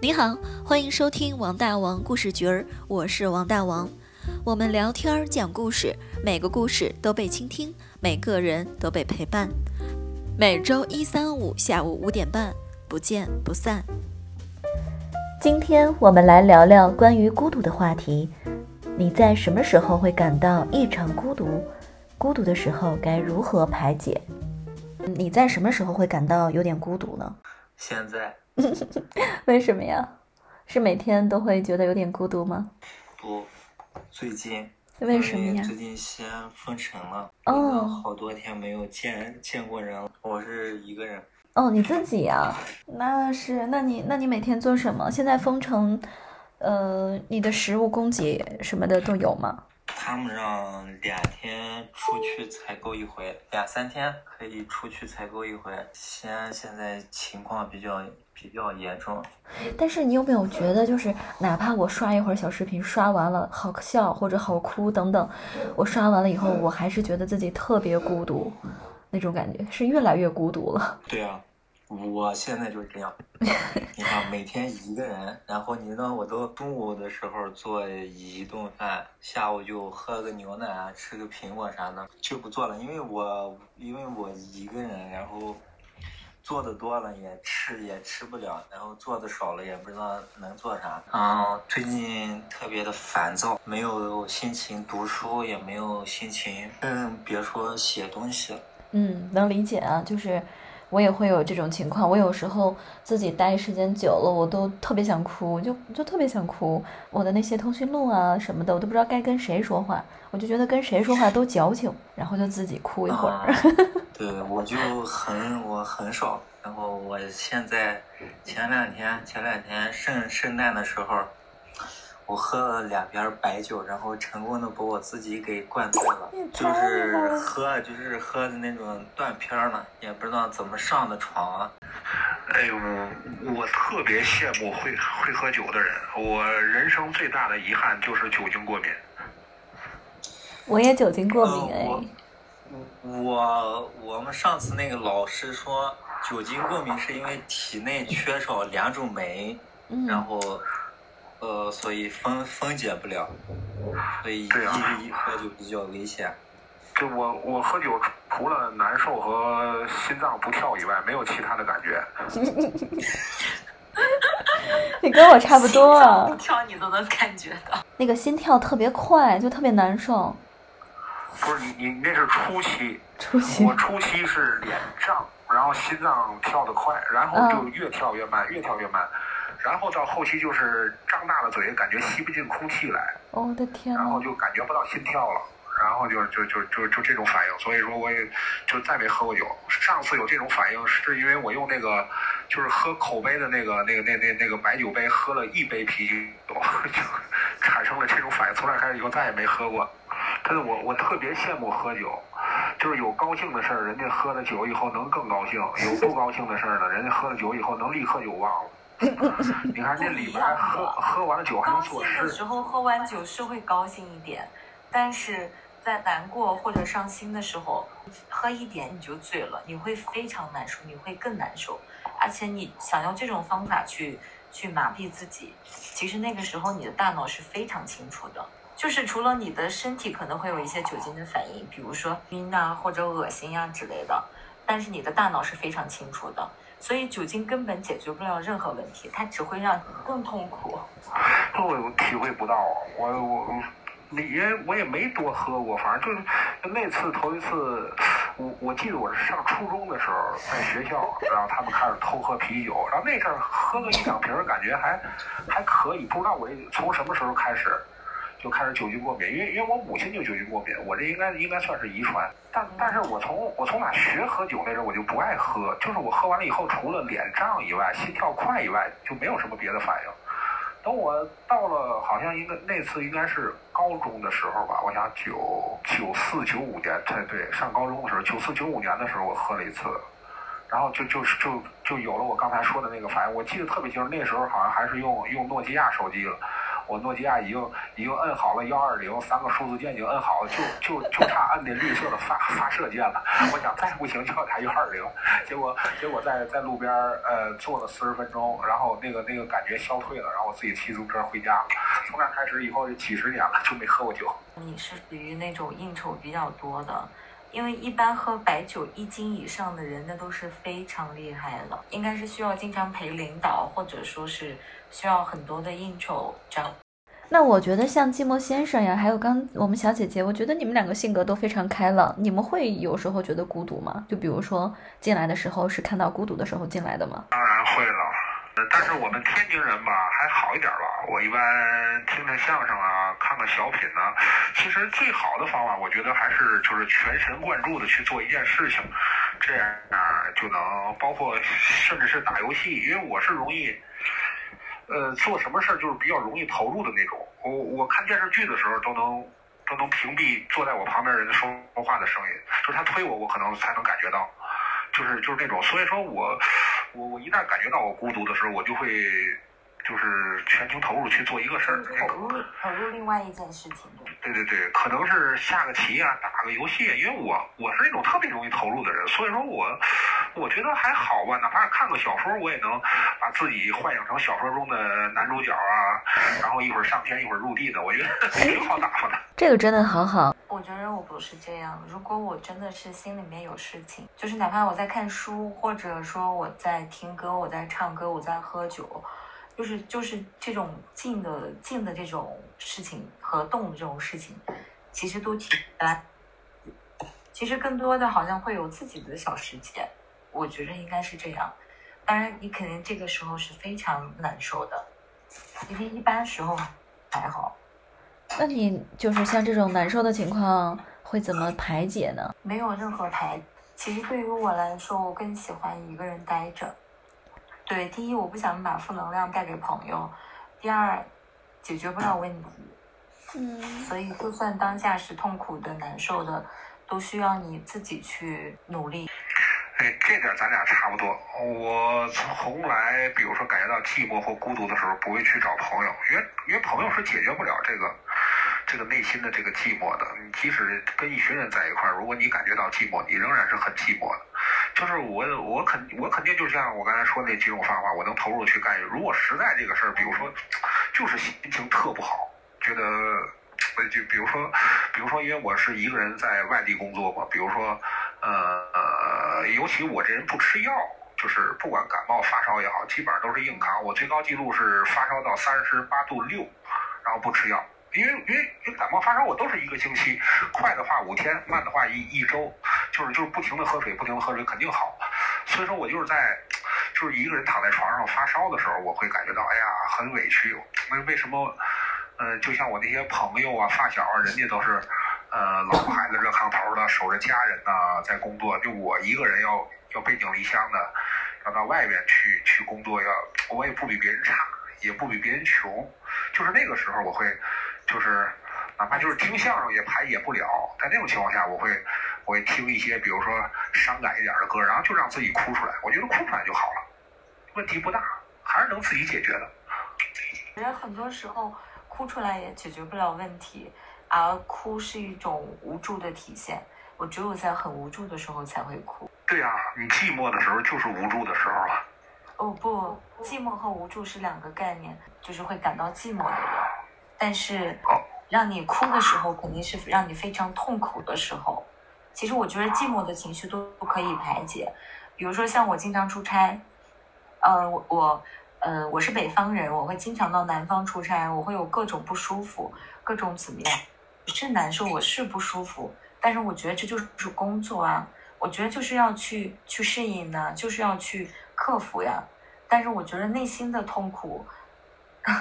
[0.00, 3.88] 你好，欢迎收听王大王故事局儿，我是王大王。
[4.44, 5.92] 我们聊天儿讲故事，
[6.24, 9.48] 每个故事都被倾听，每个人都被陪伴。
[10.38, 12.54] 每周一、三、五下午五点半，
[12.86, 13.82] 不见不散。
[15.40, 18.30] 今天我们来聊聊关于孤独的话题。
[18.96, 21.48] 你在什么时候会感到异常孤独？
[22.16, 24.20] 孤独的时候该如何排解？
[25.16, 27.34] 你在什么时候会感到有点孤独呢？
[27.76, 28.32] 现在
[29.46, 30.08] 为什么呀？
[30.66, 32.70] 是每天都会觉得有点孤独吗？
[33.20, 33.42] 不，
[34.10, 35.62] 最近为什么呀？
[35.62, 40.10] 最近西安封城了，哦好多天没有见见过人了。
[40.20, 41.22] 我是一个人，
[41.54, 42.54] 哦，你自己呀？
[42.86, 45.10] 那是，那你那你每天做什么？
[45.10, 45.98] 现在封城，
[46.58, 49.64] 呃，你的食物供给什么的都有吗？
[49.96, 55.72] 他们让两天出去采购一回，两三天可以出去采购一回。
[55.92, 58.02] 西安现在情况比较
[58.32, 59.22] 比较严重，
[59.76, 65.28] 但是你有没有觉得，就是哪怕我刷一会儿小视频，刷完了好笑或者好哭等等，
[65.74, 68.52] 我刷完了以后，我还是觉得自己特别孤独，
[69.10, 71.00] 那种感觉是越来越孤独了。
[71.08, 71.40] 对啊，
[71.88, 73.12] 我现在就是这样。
[73.96, 85.56] 你看，每天一个人，然后你呢我都中午的时候做一顿饭，下午就喝个牛奶啊，吃个苹果啥的，就不做了，因为我因为我一个人，然后
[86.42, 91.02] 做的多了也吃也吃不了，然后做的少了也不知道能做啥。
[91.12, 98.60] 嗯，最近特别的烦躁，没有心情读书，也没有心情，更别说写东西了。
[98.92, 100.42] 嗯，能理解啊，就是
[100.90, 102.08] 我也会有这种情况。
[102.08, 106.82] 我有时候自己待时间久了，我都特别想哭，就就特别想哭。
[107.10, 113.34] 我的那些通讯录啊什么的，我都不知道该跟谁说话，我就觉得跟谁说话都矫情，然后就自己哭一会儿。
[113.52, 113.62] 啊
[114.16, 116.40] 对，我就很我很少。
[116.60, 118.02] 然后我现在
[118.44, 121.22] 前两天前两天圣圣诞的时候，
[122.28, 131.72] 我喝了两瓶白酒，然后成功的把我自己给灌醉了，就是喝就是喝的那种断片儿了，也不知道怎么上的床啊。
[132.52, 132.76] 哎呦，
[133.56, 135.90] 我特别羡慕会会喝酒的人。
[136.18, 138.90] 我人生最大的遗憾就是酒精过敏。
[140.66, 142.10] 我也酒精过敏。
[143.02, 145.96] 我我们上次那个老师说，
[146.28, 149.58] 酒精过敏是因为体内缺少两种酶。
[150.06, 150.60] 然嗯，后，
[151.40, 153.28] 呃，所以分分解不了，
[154.22, 156.34] 所以一对啊一喝就比较危险。
[156.96, 158.00] 就我我喝酒
[158.30, 162.02] 除了难受和心脏不跳以外，没有其他的感觉。
[165.00, 166.34] 你跟我差不多啊不。
[166.34, 167.78] 跳你都能感觉到。
[167.96, 170.36] 那个心跳特别快，就特别难受。
[171.40, 174.76] 不是你你那是初期，初期我初期是脸
[175.06, 179.08] 胀，然后心脏跳得快，然后就越跳越慢，越跳越慢，
[179.64, 183.00] 然后到后期就是张大了嘴，感觉吸不进空气来。
[183.30, 185.40] 哦我的天然后，就感觉不到心跳了，
[185.82, 188.26] 然后就就就就就这种反应，所以说我也
[188.66, 189.46] 就再没喝过酒。
[189.68, 192.06] 上次有这种反应是因为我用那个
[192.48, 196.06] 就是喝口杯的那个那个那那那个白酒杯喝了一杯啤
[196.48, 196.54] 酒，
[196.92, 197.02] 就
[197.60, 198.54] 产生了这种反应。
[198.54, 199.88] 从那开始以后再也没喝过。
[200.42, 202.18] 但是我我特别羡慕喝酒，
[202.78, 208.70] 就是有高兴的事儿，人家喝了酒以后能更高兴；有不高兴的事儿呢，人家喝了酒以后能立刻就忘了。
[209.00, 212.42] 你看这里边喝喝完了酒还能高兴的时。
[212.42, 214.48] 候喝完酒是会高兴一点，
[214.90, 215.50] 但是
[215.84, 217.88] 在难过或者伤心的时候，
[218.28, 221.78] 喝一点你就醉了，你会非常难受，你会更难受，
[222.18, 224.18] 而且你想用这种方法去
[224.50, 228.44] 去麻痹自己，其实那个时候你的大脑是非常清楚的。
[228.76, 234.24] 就是除了你的身体可能会有一些酒精的反应，比如说晕啊或者恶心啊之类的，
[234.66, 236.48] 但是你的大脑是非常清楚的，
[236.80, 240.78] 所以酒精根本解决不了任何问题，它只会让你更痛苦。
[241.54, 242.56] 这我体会不到，
[242.96, 243.08] 我
[244.10, 246.24] 我也我也没多喝过，反正就是
[246.72, 247.92] 那次头一次，
[248.36, 250.14] 我我记得我是上初中的时候
[250.50, 254.98] 在学校，然后他们开始偷喝啤酒，然后那阵儿喝个一两瓶儿感觉还
[255.48, 257.68] 还可以，不知道我从什么时候开始
[258.38, 270.10] 就开始酒精过敏，因为因为我母亲就酒精过敏，我这应该应该算是遗传，但但是我从我从哪学喝酒那阵儿我就不爱喝，就是我喝完了以后除了脸胀以外，心跳快以外就没有什么别的反应。
[270.84, 271.12] 等我
[271.46, 279.82] 到了，好像应该那次应该是高中的时候吧，我想九九四九五年，对对，上高中的时候，九四九五年的时候我喝了一次，
[280.70, 283.34] 然后就就是就就有了我刚才说的那个反应。
[283.34, 286.38] 我记得特别清楚，那时候好像还是用用诺基亚手机了，
[286.88, 293.22] 我诺基亚已经已经摁好了幺二零三个数字键已经摁好了，就就就差摁那绿色的发发射键了。
[293.52, 295.04] 我想再不行就要打幺二零，
[295.46, 301.66] 结果结果在在路边呃坐了四十分钟，然后那个那个感觉消退了，然后我自己骑自行车回家了。
[302.08, 304.34] 从那开始以后就几十年了就没喝过酒。
[304.54, 307.08] 你是属于那种应酬比较多的。
[307.52, 314.56] 因为一般喝白酒一斤以上的人，那都是非常厉害了，应该是需要经常陪领导，或者说是
[314.90, 316.70] 需要很多的应酬这样。
[317.30, 322.14] 那我觉得像寂寞先生呀，还有刚我们小姐姐，我觉得你们两个性格都非常开朗。
[322.16, 324.06] 你们会有时候觉得孤独吗？
[324.08, 327.24] 就比如说进来的时候是看到孤独的时候进来的吗？
[327.28, 328.07] 当然会了。
[328.70, 334.00] 但是我们天津人吧还好一点吧，我一般听听相声啊，看看小品呢。
[334.54, 338.80] 其实最好的方法，我觉得还是就是全神贯注的去做一件事情，
[339.40, 339.66] 这样
[340.36, 340.60] 就能
[340.98, 343.76] 包括甚至是打游戏，因为我是容易，
[344.86, 347.18] 呃，做什么事儿就是比较容易投入的那种。
[347.44, 349.24] 我我看电视剧的时候都能
[349.66, 352.32] 都能屏蔽坐在我旁边人说话的声音，
[352.66, 354.28] 就是他推我，我可能才能感觉到，
[354.92, 355.62] 就是就是那种。
[355.62, 356.38] 所以说我。
[356.92, 358.88] 我我一旦感觉到我孤独的时候，我就会
[359.88, 362.28] 就是全情投入去做一个事儿，投入
[362.62, 363.90] 投入另外一件事情。
[364.20, 369.66] 对对对，可能是下个棋啊，打个游戏，因为我我是那种特别容易投入的人，所以说我
[370.34, 372.80] 我觉得还好吧，哪怕是看个小说，我也能
[373.20, 376.02] 把自己幻想成小说中的男主角啊，
[376.42, 379.18] 然后一会儿上天一会儿入地的，我觉得 挺好打发的。
[379.36, 380.34] 这个真的好好。
[380.48, 389.04] 我觉得我不是这样，如果我真的是心里面有事情，就是哪怕我在看书，或者说我在听歌，我在唱歌，我在喝酒。
[389.54, 394.34] 就是就是这种静的静的这种事情和动的这种事情，
[394.92, 396.02] 其实都挺来。
[397.32, 399.88] 其实更多的好像会有自己的小世界，
[400.30, 401.52] 我觉得应该是这样。
[402.06, 404.86] 当然，你肯定这个时候是非常难受的，
[405.68, 406.56] 因为一般时候
[407.10, 407.56] 还好。
[408.36, 412.34] 那你就是像这种难受的情况会怎么排解呢？
[412.42, 413.40] 没有任何排。
[413.74, 416.74] 其实对于我来说，我更喜欢一个人待着。
[417.64, 419.96] 对，第一，我不想把负能量带给朋友；
[420.60, 421.00] 第二，
[421.62, 422.48] 解决不了问题。
[423.36, 423.62] 嗯。
[423.84, 426.44] 所以，就算当下是痛苦的、难受的，
[426.88, 429.08] 都需要你自己去努力。
[429.78, 431.06] 哎，这点咱俩差不多。
[431.40, 437.94] 我从来，比如说感觉到寂寞或孤独的时候，不会去找朋友，因为因为朋友是解决不了这个
[438.68, 440.06] 这个内心的这个寂寞的。
[440.22, 444.20] 你即使跟一群人在一块儿，如果你感觉到寂寞，你仍然是很寂寞的。
[444.74, 448.78] 就是我，我肯，我肯定就像我刚才说那几种方法，我能投入去干。
[448.82, 450.32] 如果实在这个事儿，比如说，
[450.92, 452.30] 就是心情特不好，
[452.60, 452.82] 觉得，
[453.90, 454.52] 就比如说，
[454.92, 457.80] 比如说，因为我是一个人在外地工作嘛，比如说，
[458.20, 458.30] 呃
[458.74, 460.72] 呃，尤其我这人不吃药，
[461.16, 463.82] 就是不管感冒发烧也好，基本上都是硬扛。
[463.82, 466.46] 我最高记录是发烧到三十八度六，
[467.04, 467.64] 然后不吃药。
[467.94, 470.20] 因为因为因为感冒发烧我都是一个星期，
[470.52, 472.52] 快的话五天，慢的话一一周，
[472.92, 474.98] 就是就是不停的喝水，不停的喝水肯定好。
[475.46, 476.38] 所以说我就是在
[476.94, 480.54] 就是一个人躺在床上发烧的时候，我会感觉到哎呀很委屈。
[480.90, 481.56] 为为什么？
[482.18, 484.80] 呃，就像我那些朋友啊、发小啊，人家都是
[485.30, 490.94] 呃老婆孩子热炕头的，守着家人呐在工作，就我一个人要要背井离乡的，
[491.46, 493.08] 要到外边去去工作，要
[493.50, 494.34] 我也不比别人差，
[494.80, 495.88] 也不比别人穷，
[496.32, 497.26] 就是那个时候我会。
[497.88, 498.30] 就是，
[498.78, 500.46] 哪怕就是听相声也排解不了，
[500.78, 501.70] 在那种情况下，我会
[502.26, 503.32] 我会听一些，比如说
[503.72, 505.74] 伤感一点的歌，然后就让自己哭出来。
[505.82, 506.82] 我觉得哭出来就好了，
[507.54, 508.04] 问题不大，
[508.42, 509.50] 还是能自己解决的。
[510.54, 511.54] 我觉得很多时候
[511.88, 513.72] 哭出来也解决不了问题，
[514.08, 516.62] 而哭是一种无助的体现。
[516.98, 519.08] 我只有在很无助的时候才会哭。
[519.26, 521.84] 对呀，你寂寞的时候就是无助的时候了。
[522.38, 526.24] 哦不，寂寞和无助是两个概念，就是会感到寂寞。
[527.18, 527.76] 但是，
[528.28, 531.64] 让你哭的时候，肯定是让你非常痛苦的时候。
[532.14, 534.72] 其实我觉得寂寞的情绪都不可以排解。
[535.16, 536.60] 比如说像我经常出差，
[537.40, 538.22] 呃，我我
[538.60, 542.72] 呃我是北方人，我会经常到南方出差，我会有各种不舒服，
[543.02, 543.78] 各种怎么样，
[544.26, 545.92] 是难受，我是不舒服。
[546.20, 548.06] 但是我觉得这就是工作啊，
[548.38, 552.22] 我觉得就是要去去适应的，就是要去克服呀。
[552.68, 554.44] 但是我觉得内心的痛苦。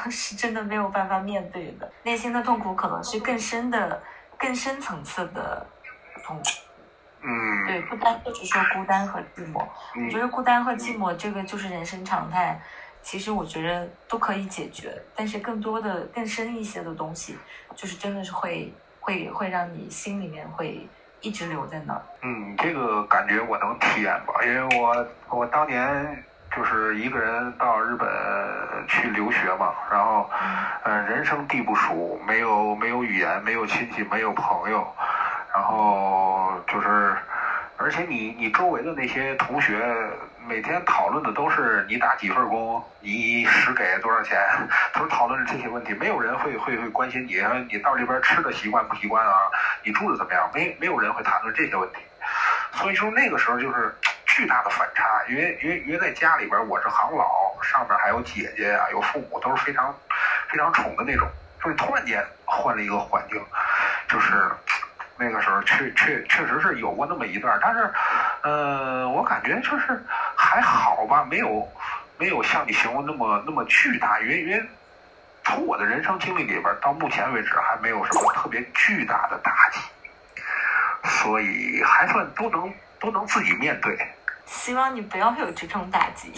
[0.10, 4.01] 是真的没有办法面对的，内心的痛苦可能是更深的、
[4.38, 5.65] 更深层次的
[6.25, 6.44] 痛苦。
[7.22, 9.65] 嗯，对，不单就是说孤单和寂寞，
[10.06, 12.60] 我觉得孤单和寂寞这个就是人生常态。
[13.01, 17.38] 其实我觉得都可以解决，但是更多的、更深一些的东西，
[17.75, 20.86] 就是真的是会会会让你心里面会
[21.22, 22.01] 一直留在那儿。
[22.22, 26.24] 嗯，这个感觉我能体验吧，因为我我当年。
[26.57, 28.09] 就是一个人到日本
[28.87, 30.27] 去留学嘛，然后，
[30.85, 34.91] 嗯，人生地不熟，没有没有语言，没有亲戚，没有朋友，
[35.53, 37.15] 然后就是，
[37.77, 39.85] 而且你你周围的那些同学
[40.47, 44.35] 每天讨论的都是你打几份工，你食给多少钱，
[44.95, 47.35] 都是讨论这些问题，没有人会会会关心你，
[47.71, 49.31] 你到这边吃的习惯不习惯啊，
[49.83, 51.99] 你住的怎么样，没没有人会谈论这些问题，
[52.71, 53.95] 所以说那个时候就是。
[54.38, 59.91] 巨大的反差，因为因为因为在家里边我是行老，上面还有姐姐啊，有父母，都是非常
[60.48, 61.27] 非常宠的那种，
[61.60, 63.44] 所以突然间换了一个环境，
[64.08, 64.48] 就是
[65.17, 67.91] 那个时候确确确实是有过那么一段，但是
[68.44, 70.00] 呃，我感觉就是
[70.36, 71.67] 还好吧，没有
[72.20, 74.63] 没有像你形容那么那么巨大，因为因为
[75.46, 79.79] 从我的人生经历里边到目前为止还没有什么特别巨大的打击，
[81.06, 83.98] 所以还算都能都能自己面对。
[84.47, 86.31] 希望你不要有这种打击。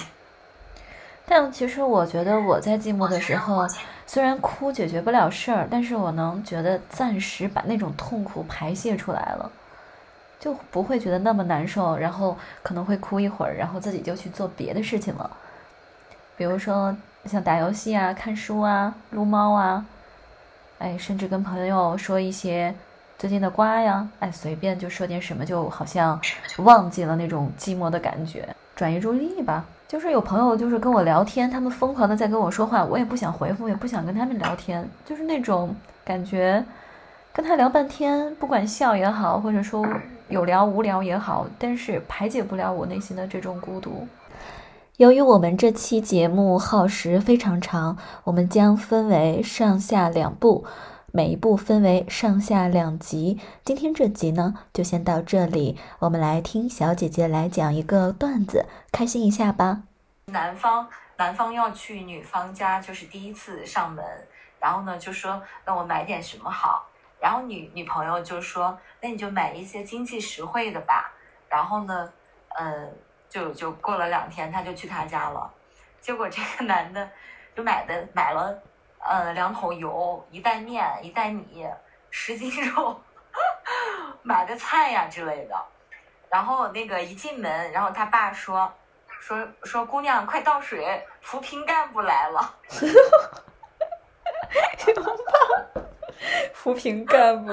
[1.25, 3.65] 但其实我觉得我在寂寞的时候，
[4.07, 9.51] 虽然哭解决不了事儿，但是我能觉得暂时把那种痛苦排泄出来了，
[10.39, 15.29] 就不会觉得那么难受，然后可能会哭一会儿，然后自己就去做别的事情了，
[16.35, 19.85] 比如说像打游戏啊、看书啊、撸猫啊，
[20.79, 22.73] 哎，甚至跟朋友说一些。
[23.19, 26.17] 最近的瓜呀，哎，随便就说点什么，就好像
[26.59, 28.47] 忘记了那种寂寞的感觉，
[28.77, 29.65] 转移注意力吧。
[29.89, 36.63] 就是有朋友就是跟我聊天，他们疯狂的在跟我说话，我也不想回复，也不想跟他们聊天，就是那种感觉，
[37.33, 39.85] 跟他聊半天，不管笑也好，或者说
[40.29, 44.07] 有聊无聊也好，但是排解不了我内心的这种孤独。
[44.95, 50.63] 由于我们这期节目耗时非常长，我们将分为上下两部。
[51.11, 55.77] 每一部分为上下两集，今天这集呢就先到这里。
[55.99, 59.83] 我们来听小姐姐来讲一个段子，开心一下吧。
[60.27, 60.87] 男方
[61.17, 64.05] 男方要去女方家，就是第一次上门，
[64.59, 66.85] 然后呢就说那我买点什么好？
[67.19, 71.11] 然后女女朋友就说那你就买一些经济实惠的吧。
[71.49, 72.13] 然后呢，
[72.55, 72.87] 呃，
[73.27, 75.51] 就就过了两天，他就去他家了，
[75.99, 77.09] 结果这个男的
[77.55, 78.55] 就买的买了。
[79.09, 81.65] 呃，两桶油，一袋面，一袋米，
[82.11, 83.01] 十斤肉，
[84.21, 85.65] 买的菜呀之类的。
[86.29, 88.71] 然后那个一进门，然后他爸说
[89.19, 92.53] 说说姑娘快倒水，扶贫干部来了。
[96.53, 97.51] 扶贫干部。